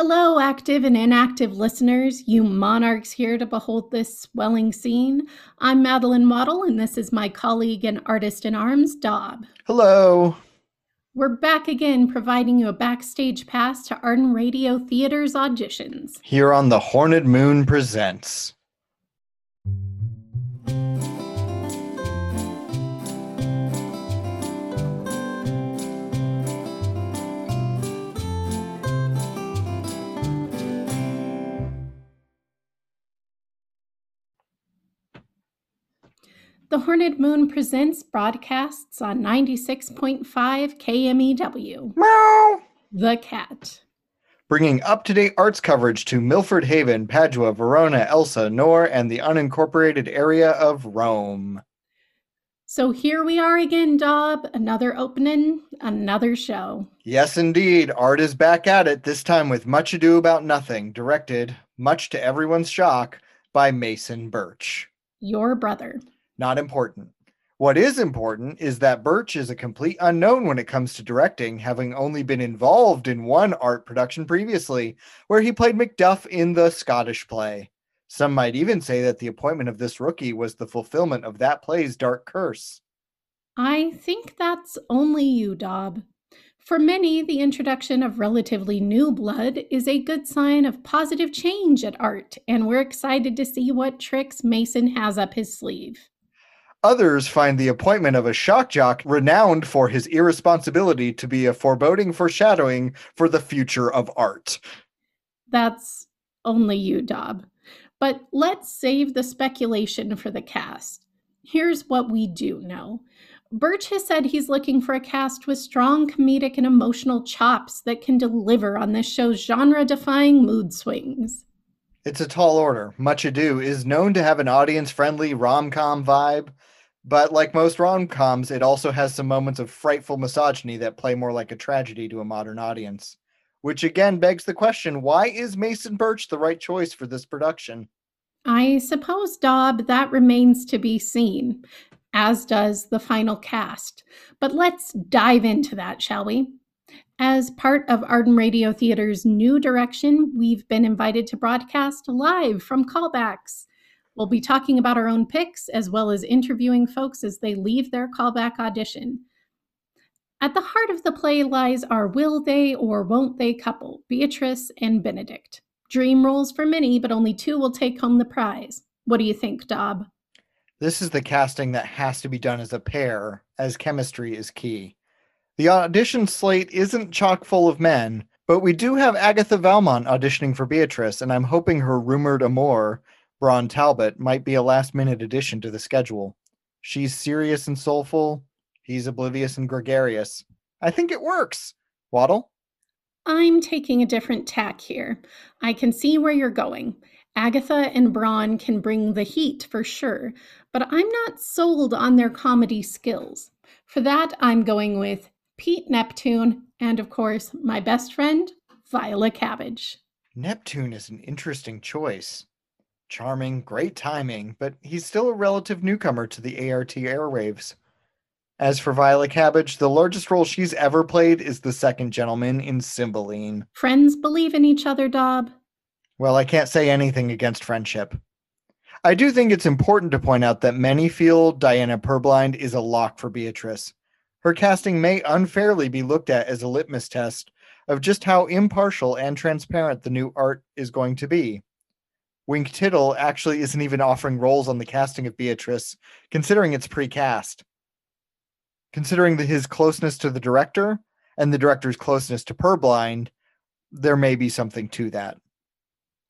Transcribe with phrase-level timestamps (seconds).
[0.00, 5.26] Hello, active and inactive listeners, you monarchs here to behold this swelling scene.
[5.58, 9.44] I'm Madeline Waddle, and this is my colleague and artist in arms, Daub.
[9.66, 10.36] Hello.
[11.16, 16.20] We're back again, providing you a backstage pass to Arden Radio Theater's auditions.
[16.22, 18.54] Here on The Horned Moon Presents.
[36.70, 41.96] The Horned Moon Presents broadcasts on 96.5 KMEW.
[41.96, 42.60] Meow.
[42.92, 43.80] The Cat.
[44.50, 50.08] Bringing up to date arts coverage to Milford Haven, Padua, Verona, Elsinore, and the unincorporated
[50.08, 51.62] area of Rome.
[52.66, 54.46] So here we are again, Daub.
[54.52, 56.86] Another opening, another show.
[57.02, 57.90] Yes, indeed.
[57.96, 62.22] Art is back at it, this time with Much Ado About Nothing, directed, much to
[62.22, 63.22] everyone's shock,
[63.54, 64.90] by Mason Birch.
[65.20, 66.02] Your brother.
[66.38, 67.08] Not important.
[67.58, 71.58] What is important is that Birch is a complete unknown when it comes to directing,
[71.58, 76.70] having only been involved in one art production previously, where he played Macduff in the
[76.70, 77.70] Scottish play.
[78.06, 81.62] Some might even say that the appointment of this rookie was the fulfillment of that
[81.62, 82.80] play's dark curse.
[83.56, 86.00] I think that's only you, Daub.
[86.60, 91.82] For many, the introduction of relatively new blood is a good sign of positive change
[91.82, 95.98] at art, and we're excited to see what tricks Mason has up his sleeve.
[96.84, 101.52] Others find the appointment of a shock jock renowned for his irresponsibility to be a
[101.52, 104.60] foreboding foreshadowing for the future of art.
[105.50, 106.06] That's
[106.44, 107.44] only you, Daub.
[107.98, 111.04] But let's save the speculation for the cast.
[111.42, 113.00] Here's what we do know.
[113.50, 118.02] Birch has said he's looking for a cast with strong comedic and emotional chops that
[118.02, 121.44] can deliver on this show's genre defying mood swings.
[122.08, 122.94] It's a tall order.
[122.96, 126.48] Much Ado is known to have an audience friendly rom com vibe,
[127.04, 131.14] but like most rom coms, it also has some moments of frightful misogyny that play
[131.14, 133.18] more like a tragedy to a modern audience.
[133.60, 137.88] Which again begs the question why is Mason Birch the right choice for this production?
[138.46, 141.62] I suppose, Daub, that remains to be seen,
[142.14, 144.04] as does the final cast.
[144.40, 146.48] But let's dive into that, shall we?
[147.18, 152.84] As part of Arden Radio Theater's new direction, we've been invited to broadcast live from
[152.84, 153.66] callbacks.
[154.14, 157.90] We'll be talking about our own picks as well as interviewing folks as they leave
[157.90, 159.20] their callback audition.
[160.40, 164.70] At the heart of the play lies our will they or won't they couple, Beatrice
[164.80, 165.60] and Benedick.
[165.90, 168.82] Dream roles for many, but only two will take home the prize.
[169.04, 170.06] What do you think, Daub?
[170.80, 174.50] This is the casting that has to be done as a pair, as chemistry is
[174.50, 174.94] key.
[175.58, 180.56] The audition slate isn't chock full of men, but we do have Agatha Valmont auditioning
[180.56, 183.02] for Beatrice, and I'm hoping her rumored amour
[183.40, 186.36] Braun Talbot might be a last minute addition to the schedule.
[186.80, 188.44] She's serious and soulful.
[188.84, 190.44] He's oblivious and gregarious.
[190.80, 191.74] I think it works.
[192.12, 192.52] Waddle?
[193.26, 195.20] I'm taking a different tack here.
[195.60, 196.94] I can see where you're going.
[197.34, 200.32] Agatha and Braun can bring the heat for sure,
[200.72, 203.50] but I'm not sold on their comedy skills.
[203.86, 208.50] For that, I'm going with Pete Neptune and, of course, my best friend,
[208.90, 209.98] Viola Cabbage.
[210.34, 212.46] Neptune is an interesting choice
[213.08, 217.74] charming, great timing, but he's still a relative newcomer to the ART airwaves.
[218.58, 222.80] As for Viola Cabbage, the largest role she's ever played is the second gentleman in
[222.80, 223.66] Cymbeline.
[223.72, 225.50] Friends believe in each other, Daub.
[226.18, 228.14] Well, I can't say anything against friendship.
[229.04, 232.80] I do think it's important to point out that many feel Diana Purblind is a
[232.80, 233.94] lock for Beatrice.
[234.40, 237.50] Her casting may unfairly be looked at as a litmus test
[237.88, 241.62] of just how impartial and transparent the new art is going to be.
[242.46, 245.96] Wink Tittle actually isn't even offering roles on the casting of Beatrice,
[246.30, 247.62] considering it's pre-cast.
[248.92, 250.98] Considering the, his closeness to the director
[251.36, 253.28] and the director's closeness to Purblind,
[253.92, 255.36] there may be something to that.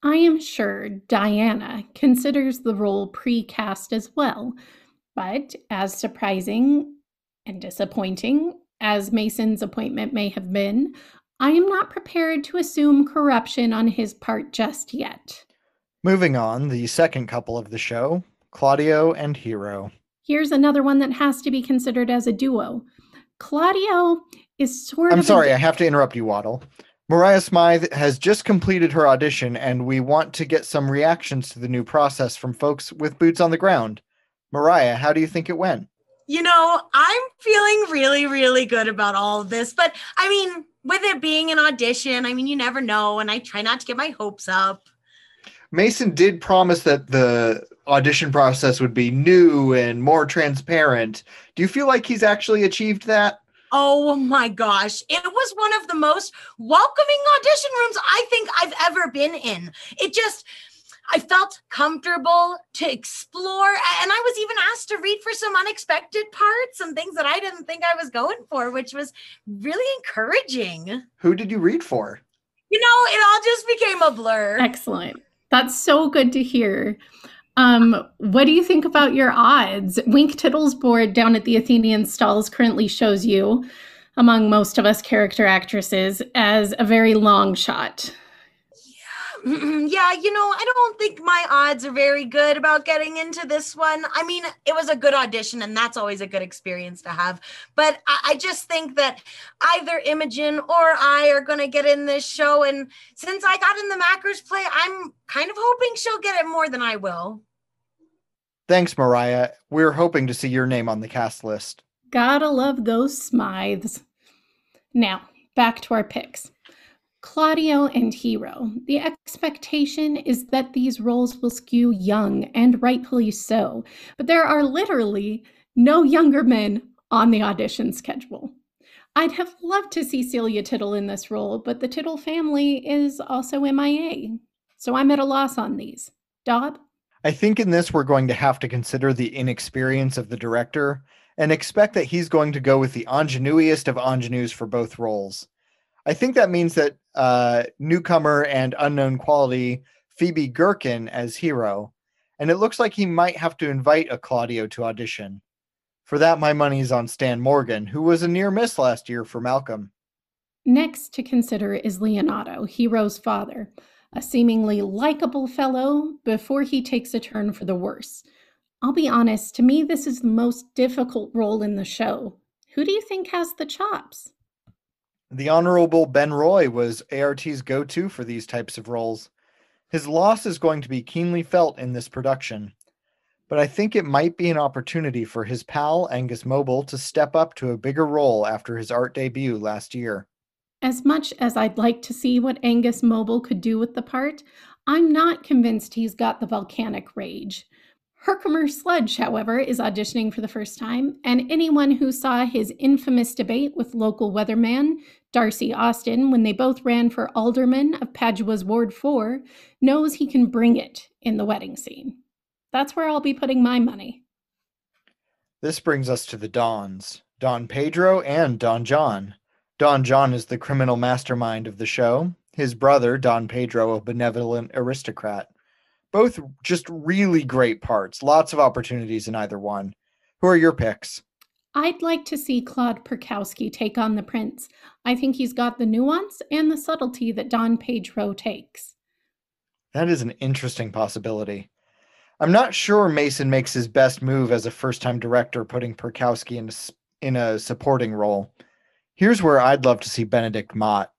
[0.03, 4.55] I am sure Diana considers the role pre-cast as well,
[5.15, 6.98] but as surprising
[7.49, 10.95] and disappointing as Mason's appointment may have been,
[11.41, 15.45] I am not prepared to assume corruption on his part just yet.
[16.05, 19.91] Moving on, the second couple of the show, Claudio and Hero.
[20.23, 22.85] Here's another one that has to be considered as a duo.
[23.39, 24.21] Claudio
[24.59, 25.55] is sort of I'm sorry, a...
[25.55, 26.62] I have to interrupt you, Waddle.
[27.09, 31.59] Mariah Smythe has just completed her audition, and we want to get some reactions to
[31.59, 34.03] the new process from folks with boots on the ground.
[34.53, 35.89] Mariah, how do you think it went?
[36.29, 39.73] You know, I'm feeling really, really good about all of this.
[39.73, 43.19] But I mean, with it being an audition, I mean, you never know.
[43.19, 44.89] And I try not to get my hopes up.
[45.73, 51.25] Mason did promise that the audition process would be new and more transparent.
[51.55, 53.41] Do you feel like he's actually achieved that?
[53.73, 55.03] Oh my gosh.
[55.09, 59.73] It was one of the most welcoming audition rooms I think I've ever been in.
[59.99, 60.47] It just,
[61.10, 63.69] I felt comfortable to explore.
[63.69, 67.40] And I was even asked to read for some unexpected parts, some things that I
[67.40, 69.12] didn't think I was going for, which was
[69.46, 71.02] really encouraging.
[71.16, 72.20] Who did you read for?
[72.70, 74.58] You know, it all just became a blur.
[74.60, 75.22] Excellent.
[75.50, 76.99] That's so good to hear.
[77.56, 79.99] Um, what do you think about your odds?
[80.06, 83.64] Wink Tittle's board down at the Athenian stalls currently shows you,
[84.16, 88.14] among most of us character actresses, as a very long shot.
[89.46, 93.46] Mm-hmm, yeah, you know, I don't think my odds are very good about getting into
[93.46, 94.05] this one.
[94.12, 97.40] I mean, it was a good audition, and that's always a good experience to have.
[97.76, 99.23] But I, I just think that
[99.75, 102.64] either Imogen or I are going to get in this show.
[102.64, 106.49] And since I got in the Mackers play, I'm kind of hoping she'll get it
[106.49, 107.43] more than I will.
[108.69, 109.50] Thanks, Mariah.
[109.70, 111.82] We're hoping to see your name on the cast list.
[112.11, 114.02] Gotta love those Smythes.
[114.93, 115.23] Now,
[115.55, 116.50] back to our picks.
[117.35, 118.73] Claudio and Hero.
[118.87, 123.85] The expectation is that these roles will skew young, and rightfully so,
[124.17, 125.45] but there are literally
[125.77, 126.81] no younger men
[127.11, 128.51] on the audition schedule.
[129.15, 133.21] I'd have loved to see Celia Tittle in this role, but the Tittle family is
[133.21, 134.39] also MIA,
[134.79, 136.11] so I'm at a loss on these.
[136.47, 136.79] Daub?
[137.25, 141.05] I think in this we're going to have to consider the inexperience of the director
[141.37, 145.47] and expect that he's going to go with the ingenuiest of ingenues for both roles.
[146.08, 149.82] I think that means that uh, newcomer and unknown quality
[150.16, 151.93] Phoebe Gherkin as hero,
[152.38, 155.43] and it looks like he might have to invite a Claudio to audition.
[156.05, 159.38] For that, my money's on Stan Morgan, who was a near miss last year for
[159.43, 159.93] Malcolm.
[160.64, 163.70] Next to consider is Leonato, Hero's father,
[164.14, 168.22] a seemingly likable fellow before he takes a turn for the worse.
[168.81, 172.38] I'll be honest, to me, this is the most difficult role in the show.
[172.75, 174.32] Who do you think has the chops?
[175.31, 179.29] The Honorable Ben Roy was ART's go to for these types of roles.
[179.91, 182.73] His loss is going to be keenly felt in this production,
[183.47, 187.37] but I think it might be an opportunity for his pal Angus Mobile to step
[187.37, 190.27] up to a bigger role after his art debut last year.
[190.81, 194.43] As much as I'd like to see what Angus Mobile could do with the part,
[194.87, 197.67] I'm not convinced he's got the volcanic rage.
[198.21, 203.35] Herkimer Sledge, however, is auditioning for the first time, and anyone who saw his infamous
[203.35, 204.97] debate with local weatherman
[205.33, 209.41] Darcy Austin when they both ran for alderman of Padua's Ward 4
[209.81, 212.17] knows he can bring it in the wedding scene.
[212.73, 214.23] That's where I'll be putting my money.
[215.61, 219.35] This brings us to the Dons Don Pedro and Don John.
[219.79, 224.71] Don John is the criminal mastermind of the show, his brother, Don Pedro, a benevolent
[224.75, 225.49] aristocrat.
[226.11, 228.23] Both just really great parts.
[228.23, 229.95] Lots of opportunities in either one.
[230.41, 231.23] Who are your picks?
[231.75, 234.69] I'd like to see Claude Perkowski take on the prince.
[235.05, 238.94] I think he's got the nuance and the subtlety that Don Pedro takes.
[239.94, 241.70] That is an interesting possibility.
[242.41, 246.56] I'm not sure Mason makes his best move as a first time director, putting Perkowski
[246.56, 248.53] in a, in a supporting role.
[249.15, 251.12] Here's where I'd love to see Benedict Mott.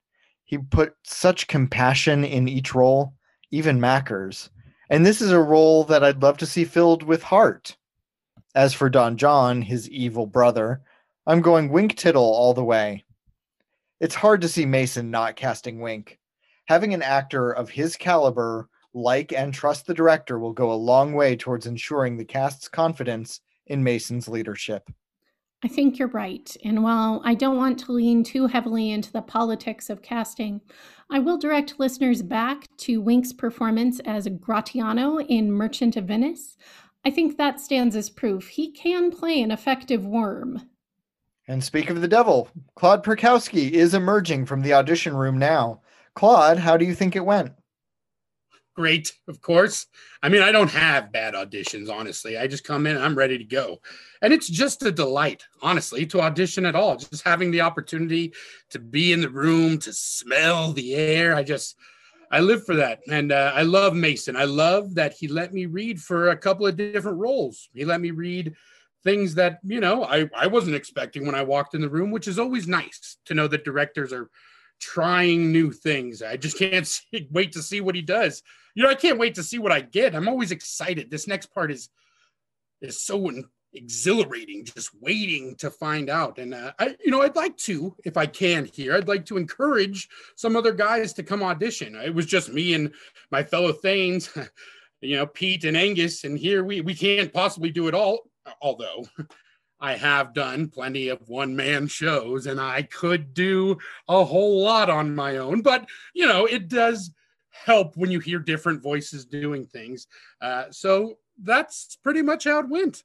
[0.46, 3.14] He put such compassion in each role,
[3.52, 4.50] even Macker's.
[4.90, 7.76] And this is a role that I'd love to see filled with heart.
[8.56, 10.82] As for Don John, his evil brother,
[11.28, 13.06] I'm going Wink Tittle all the way.
[14.00, 16.18] It's hard to see Mason not casting Wink.
[16.66, 21.14] Having an actor of his caliber like and trust the director will go a long
[21.14, 24.90] way towards ensuring the cast's confidence in Mason's leadership.
[25.62, 26.56] I think you're right.
[26.64, 30.62] And while I don't want to lean too heavily into the politics of casting,
[31.12, 36.56] I will direct listeners back to Wink's performance as Gratiano in Merchant of Venice.
[37.06, 40.70] I think that stands as proof he can play an effective worm.
[41.48, 45.82] And speak of the devil, Claude Perkowski is emerging from the audition room now.
[46.14, 47.54] Claude, how do you think it went?
[48.80, 49.88] great, of course.
[50.24, 52.38] I mean, I don't have bad auditions, honestly.
[52.38, 53.82] I just come in, I'm ready to go.
[54.22, 56.96] And it's just a delight, honestly, to audition at all.
[56.96, 58.32] Just having the opportunity
[58.70, 61.36] to be in the room, to smell the air.
[61.36, 61.76] I just,
[62.32, 63.00] I live for that.
[63.10, 64.36] And uh, I love Mason.
[64.36, 67.70] I love that he let me read for a couple of different roles.
[67.74, 68.54] He let me read
[69.04, 72.28] things that, you know, I, I wasn't expecting when I walked in the room, which
[72.28, 74.30] is always nice to know that directors are
[74.80, 76.22] trying new things.
[76.22, 78.44] I just can't see, wait to see what he does
[78.80, 80.16] you know, I can't wait to see what I get.
[80.16, 81.12] I'm always excited.
[81.12, 81.90] This next part is
[82.82, 83.18] is so
[83.74, 86.38] exhilarating just waiting to find out.
[86.38, 89.38] And uh, i you know i'd like to if i can here i'd like to
[89.38, 91.96] encourage some other guys to come audition.
[91.96, 92.92] It was just me and
[93.32, 94.30] my fellow thanes
[95.02, 98.20] you know pete and angus and here we we can't possibly do it all
[98.62, 99.06] although
[99.80, 103.78] i have done plenty of one man shows and i could do
[104.10, 105.62] a whole lot on my own.
[105.62, 107.12] But you know it does
[107.52, 110.08] help when you hear different voices doing things.
[110.42, 113.04] Uh, so that's pretty much how it went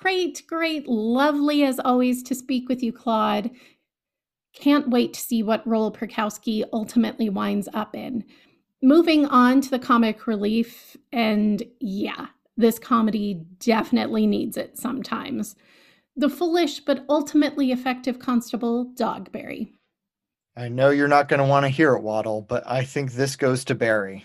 [0.00, 0.86] Great, great.
[0.88, 3.50] Lovely as always to speak with you, Claude.
[4.54, 8.24] Can't wait to see what role Perkowski ultimately winds up in.
[8.80, 12.26] Moving on to the comic relief, and yeah,
[12.56, 15.56] this comedy definitely needs it sometimes.
[16.16, 19.72] The foolish but ultimately effective constable, Dogberry.
[20.56, 23.36] I know you're not going to want to hear it, Waddle, but I think this
[23.36, 24.24] goes to Barry.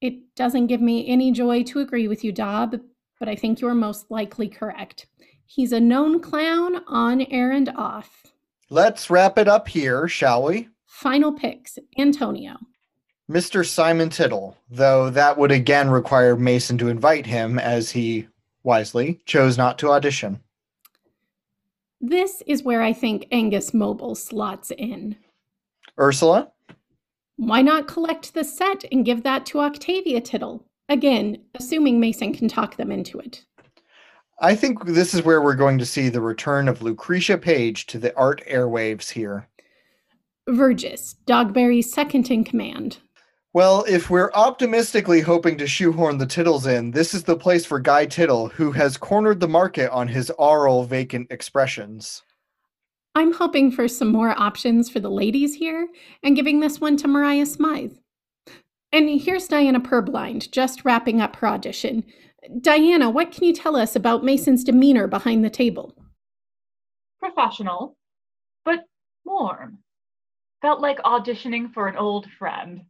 [0.00, 2.80] It doesn't give me any joy to agree with you, Daub,
[3.20, 5.06] but I think you're most likely correct.
[5.46, 8.24] He's a known clown on air and off.
[8.70, 10.68] Let's wrap it up here, shall we?
[10.86, 12.56] Final picks Antonio.
[13.30, 13.64] Mr.
[13.64, 18.26] Simon Tittle, though that would again require Mason to invite him, as he
[18.64, 20.40] wisely chose not to audition.
[22.00, 25.16] This is where I think Angus Mobile slots in.
[25.98, 26.50] Ursula?
[27.36, 30.64] Why not collect the set and give that to Octavia Tittle?
[30.90, 33.44] Again, assuming Mason can talk them into it.
[34.40, 37.98] I think this is where we're going to see the return of Lucretia Page to
[37.98, 39.48] the art airwaves here.
[40.48, 42.98] Verges, Dogberry's second in command.
[43.52, 47.78] Well, if we're optimistically hoping to shoehorn the Tittles in, this is the place for
[47.78, 52.22] Guy Tittle, who has cornered the market on his aural vacant expressions.
[53.14, 55.86] I'm hoping for some more options for the ladies here
[56.24, 57.92] and giving this one to Mariah Smythe.
[58.92, 62.04] And here's Diana Purblind, just wrapping up her audition.
[62.60, 65.94] Diana, what can you tell us about Mason's demeanor behind the table?
[67.20, 67.96] Professional,
[68.64, 68.84] but
[69.24, 69.78] warm.
[70.62, 72.82] Felt like auditioning for an old friend.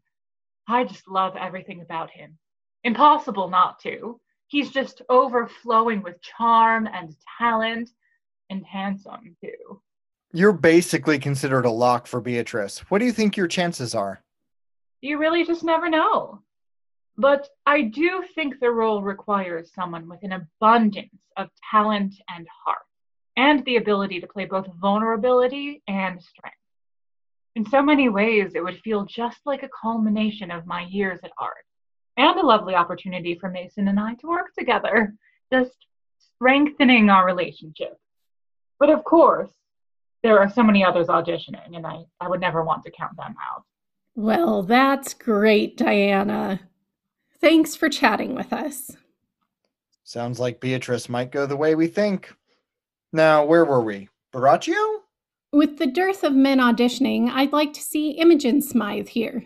[0.66, 2.38] I just love everything about him.
[2.84, 4.20] Impossible not to.
[4.46, 7.90] He's just overflowing with charm and talent
[8.48, 9.82] and handsome, too.
[10.32, 12.78] You're basically considered a lock for Beatrice.
[12.88, 14.22] What do you think your chances are?
[15.00, 16.42] You really just never know.
[17.16, 22.78] But I do think the role requires someone with an abundance of talent and heart,
[23.36, 26.56] and the ability to play both vulnerability and strength.
[27.56, 31.32] In so many ways, it would feel just like a culmination of my years at
[31.38, 31.66] art,
[32.16, 35.14] and a lovely opportunity for Mason and I to work together,
[35.52, 35.76] just
[36.36, 37.98] strengthening our relationship.
[38.78, 39.50] But of course,
[40.22, 43.34] there are so many others auditioning, and I, I would never want to count them
[43.50, 43.64] out.
[44.20, 46.60] Well, that's great, Diana.
[47.40, 48.94] Thanks for chatting with us.
[50.04, 52.30] Sounds like Beatrice might go the way we think.
[53.14, 54.10] Now, where were we?
[54.30, 54.98] Borachio?
[55.54, 59.42] With the dearth of men auditioning, I'd like to see Imogen Smythe here.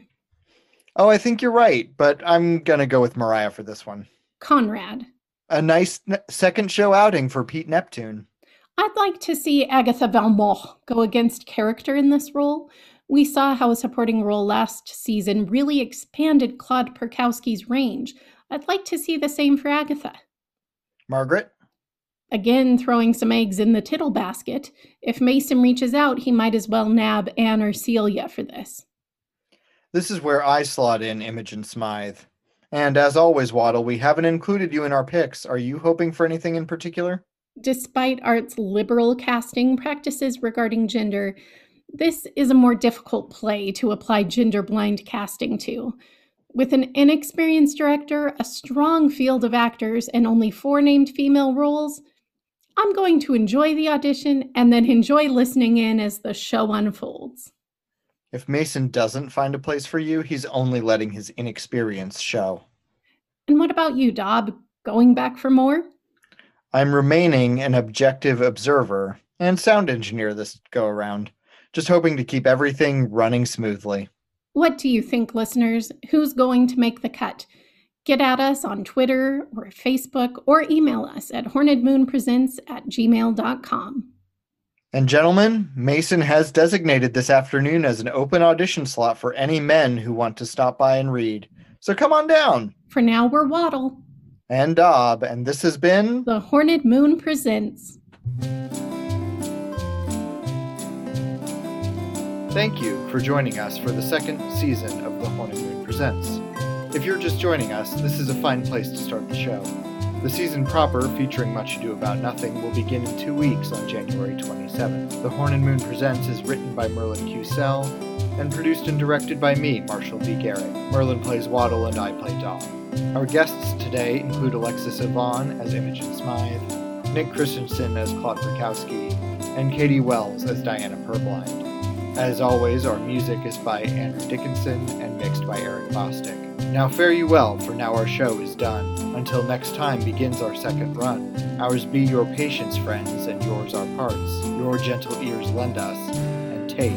[0.97, 4.09] Oh, I think you're right, but I'm going to go with Mariah for this one.
[4.41, 5.07] Conrad.
[5.51, 8.27] A nice second show outing for Pete Neptune.
[8.77, 12.71] I'd like to see Agatha Valmont go against character in this role,
[13.09, 18.15] we saw how a supporting role last season really expanded Claude Perkowski's range.
[18.51, 20.13] I'd like to see the same for Agatha.
[21.09, 21.51] Margaret?
[22.33, 24.71] Again, throwing some eggs in the tittle basket.
[25.03, 28.87] If Mason reaches out, he might as well nab Anne or Celia for this.
[29.93, 32.19] This is where I slot in Imogen Smythe.
[32.73, 35.47] And as always, Waddle, we haven't included you in our picks.
[35.47, 37.25] Are you hoping for anything in particular?
[37.61, 41.37] Despite Art's liberal casting practices regarding gender,
[41.95, 45.97] this is a more difficult play to apply gender blind casting to.
[46.53, 52.03] With an inexperienced director, a strong field of actors, and only four named female roles,
[52.77, 57.53] I'm going to enjoy the audition and then enjoy listening in as the show unfolds.
[58.33, 62.65] If Mason doesn't find a place for you, he's only letting his inexperience show.
[63.47, 64.53] And what about you, Daub?
[64.85, 65.85] Going back for more?
[66.73, 71.31] I'm remaining an objective observer and sound engineer this go around
[71.75, 74.09] just hoping to keep everything running smoothly.
[74.55, 75.91] What do you think, listeners?
[76.11, 77.45] Who's going to make the cut?
[78.05, 84.09] Get at us on Twitter or Facebook or email us at hornedmoonpresents at gmail.com.
[84.93, 89.97] And gentlemen, Mason has designated this afternoon as an open audition slot for any men
[89.97, 91.49] who want to stop by and read.
[91.81, 92.73] So come on down.
[92.91, 93.99] For now, we're Waddle.
[94.49, 97.99] And Daub, and this has been The Horned Moon Presents.
[102.55, 106.39] Thank you for joining us for the second season of The Horned Moon Presents.
[106.95, 109.61] If you're just joining us, this is a fine place to start the show.
[110.23, 114.35] The season proper, featuring Much Ado About Nothing, will begin in two weeks on January
[114.35, 115.21] 27th.
[115.25, 117.87] The Horned Moon Presents is written by Merlin Cusell
[118.39, 120.37] and produced and directed by me, Marshall B.
[120.41, 120.71] Garrett.
[120.93, 122.63] Merlin plays Waddle and I play Daub.
[123.17, 126.63] Our guests today include Alexis Yvonne as Imogen Smythe,
[127.15, 129.13] Nick Christensen as Claude Perkowski,
[129.59, 131.74] and Katie Wells as Diana Purblind.
[132.17, 136.41] As always, our music is by Andrew Dickinson and mixed by Eric Bostic.
[136.71, 138.87] Now fare you well, for now our show is done.
[139.17, 141.37] Until next time begins our second run.
[141.61, 144.47] Ours be your patience, friends, and yours our parts.
[144.47, 146.93] Your gentle ears lend us, and take